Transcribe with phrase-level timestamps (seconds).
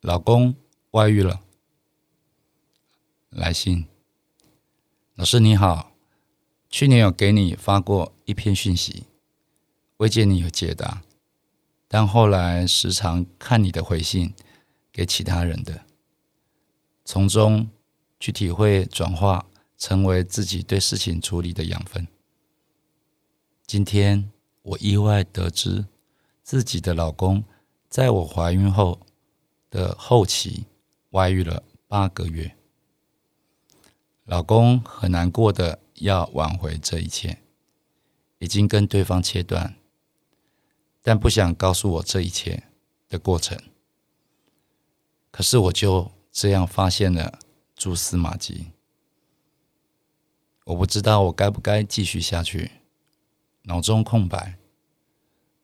[0.00, 0.54] 老公
[0.92, 1.40] 外遇了。
[3.30, 3.86] 来信，
[5.14, 5.92] 老师你好。
[6.70, 9.06] 去年有给你发过一篇讯息，
[9.96, 11.02] 未见你有解答，
[11.88, 14.34] 但后来时常看你的回信
[14.92, 15.84] 给其他人的，
[17.04, 17.68] 从中
[18.20, 22.06] 去体会转化，成为自己对事情处理的养分。
[23.66, 24.30] 今天
[24.62, 25.86] 我意外得知，
[26.42, 27.42] 自己的老公
[27.88, 29.00] 在我怀孕后
[29.70, 30.66] 的后期
[31.10, 32.56] 外遇了八个月，
[34.24, 35.80] 老公很难过的。
[36.00, 37.42] 要挽回这一切，
[38.38, 39.74] 已经跟对方切断，
[41.02, 42.62] 但不想告诉我这一切
[43.08, 43.58] 的过程。
[45.32, 47.40] 可是我就这样发现了
[47.74, 48.68] 蛛丝马迹，
[50.66, 52.70] 我不知道我该不该继续下去，
[53.62, 54.56] 脑中空白。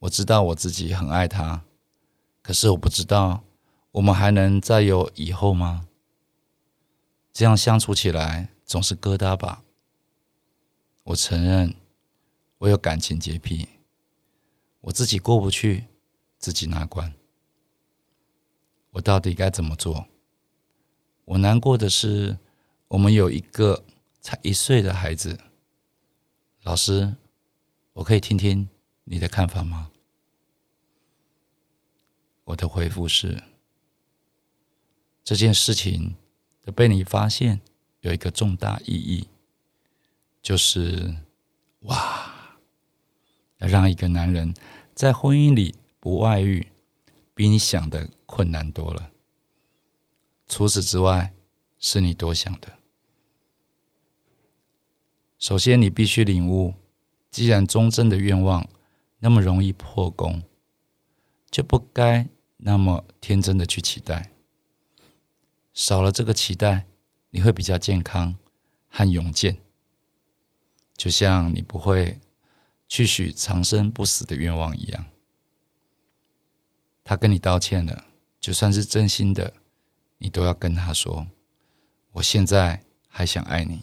[0.00, 1.62] 我知道我自己很爱他，
[2.42, 3.44] 可是我不知道
[3.94, 5.86] 我们还能再有以后吗？
[7.32, 9.62] 这样相处起来总是疙瘩吧。
[11.04, 11.76] 我承认，
[12.58, 13.68] 我有感情洁癖，
[14.80, 15.84] 我自己过不去，
[16.38, 17.14] 自己拿关。
[18.90, 20.08] 我到底该怎么做？
[21.24, 22.36] 我难过的是，
[22.88, 23.84] 我们有一个
[24.20, 25.38] 才一岁的孩子。
[26.64, 27.14] 老师，
[27.92, 28.68] 我可以听听
[29.04, 29.92] 你的看法吗？
[32.42, 33.40] 我的回复是：
[35.24, 36.14] 这件事情
[36.62, 37.60] 的被你发现，
[38.00, 39.28] 有一个重大意义。
[40.42, 41.16] 就是
[41.80, 42.58] 哇，
[43.56, 44.52] 要让一个男人
[44.94, 46.70] 在婚姻里不外遇，
[47.34, 49.10] 比你想的困难多了。
[50.46, 51.32] 除此之外，
[51.78, 52.74] 是你多想的。
[55.38, 56.74] 首先，你必须领悟，
[57.30, 58.68] 既然忠贞的愿望
[59.20, 60.42] 那么容易破功，
[61.50, 64.33] 就不该那么天真的去期待。
[65.74, 66.86] 少了这个期待，
[67.30, 68.36] 你会比较健康
[68.88, 69.58] 和勇健。
[70.96, 72.20] 就像你不会
[72.86, 75.06] 去许长生不死的愿望一样，
[77.02, 78.04] 他跟你道歉了，
[78.40, 79.52] 就算是真心的，
[80.18, 81.26] 你都要跟他说
[82.12, 83.82] ：“我现在还想爱你，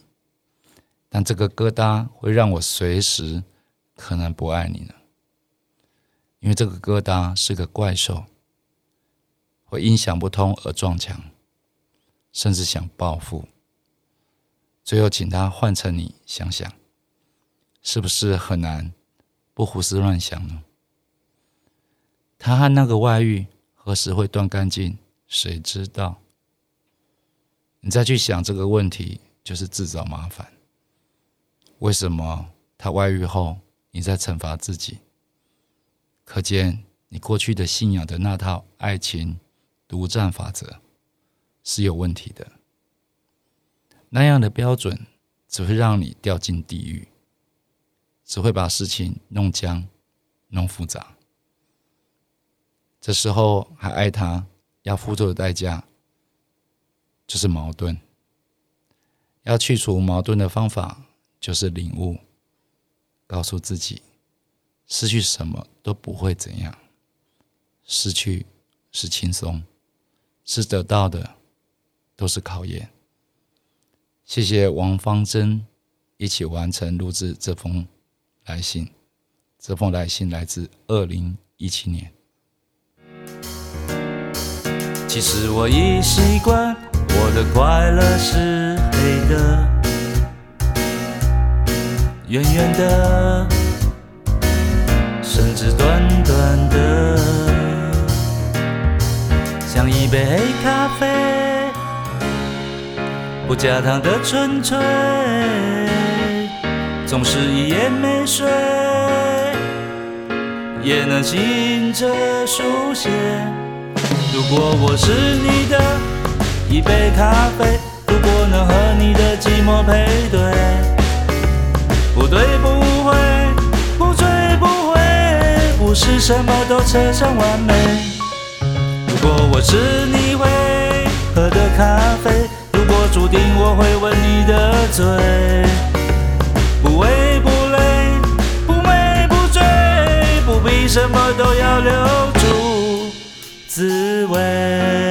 [1.10, 3.44] 但这个疙瘩会让我随时
[3.98, 4.96] 可能不爱你了，
[6.40, 8.24] 因为这个疙瘩是个怪兽，
[9.66, 11.31] 会因想不通而撞墙，
[12.32, 13.48] 甚至想报复。
[14.84, 16.72] 最后，请他换成你想想。”
[17.84, 18.94] 是不是很难
[19.56, 20.62] 不胡思乱想呢？
[22.38, 25.00] 他和那个外遇何时会断干净？
[25.28, 26.22] 谁知道？
[27.80, 30.54] 你再去想这个问题，就是自找麻烦。
[31.80, 33.58] 为什么他外遇后，
[33.90, 35.00] 你在惩罚自己？
[36.24, 39.40] 可见你过去的信仰的那套爱情
[39.88, 40.81] 独占法则
[41.64, 42.52] 是有问题的。
[44.10, 45.08] 那样的标准
[45.48, 47.08] 只会让你掉进地狱。
[48.24, 49.86] 只会把事情弄僵、
[50.48, 51.18] 弄复杂。
[53.02, 54.48] 这时候还爱他，
[54.84, 55.84] 要付出的代价
[57.28, 58.00] 就是矛盾。
[59.44, 61.04] 要去除矛盾的方法
[61.42, 62.18] 就是领悟，
[63.28, 64.02] 告诉自己，
[64.88, 66.74] 失去什么都不会怎样，
[67.84, 68.46] 失去
[68.94, 69.62] 是轻松，
[70.46, 71.36] 是得到的
[72.22, 72.88] 都是考验。
[74.26, 75.66] 谢谢王芳珍
[76.18, 77.84] 一起完成录制这封。
[78.46, 78.88] 来信，
[79.58, 82.12] 这封来信来自二零一七年。
[85.08, 86.76] 其实我已习惯，
[87.10, 89.68] 我的快乐是黑的，
[92.28, 93.48] 圆圆的，
[95.24, 97.18] 甚至短短的，
[99.68, 101.11] 像一杯黑咖啡，
[103.52, 104.78] 不加糖的纯粹。
[107.06, 108.48] 总是一夜没睡，
[110.82, 112.08] 也能醒着
[112.48, 112.64] 书
[112.94, 113.10] 写。
[114.34, 115.78] 如果我是你的
[116.70, 117.78] 一杯咖啡，
[118.08, 120.40] 如果能和你的寂寞配对，
[122.16, 122.70] 不对不
[123.04, 123.14] 会，
[123.98, 124.26] 不醉
[124.62, 124.98] 不回，
[125.78, 127.74] 不是什么都奢上完美。
[129.10, 129.76] 如果我是
[130.06, 130.48] 你会
[131.36, 132.48] 喝的咖啡
[133.12, 135.06] 注定我会吻你的嘴，
[136.82, 137.78] 不为不累，
[138.66, 139.62] 不美不醉，
[140.46, 141.92] 不比什么都要留
[142.36, 143.12] 住
[143.68, 145.11] 滋味。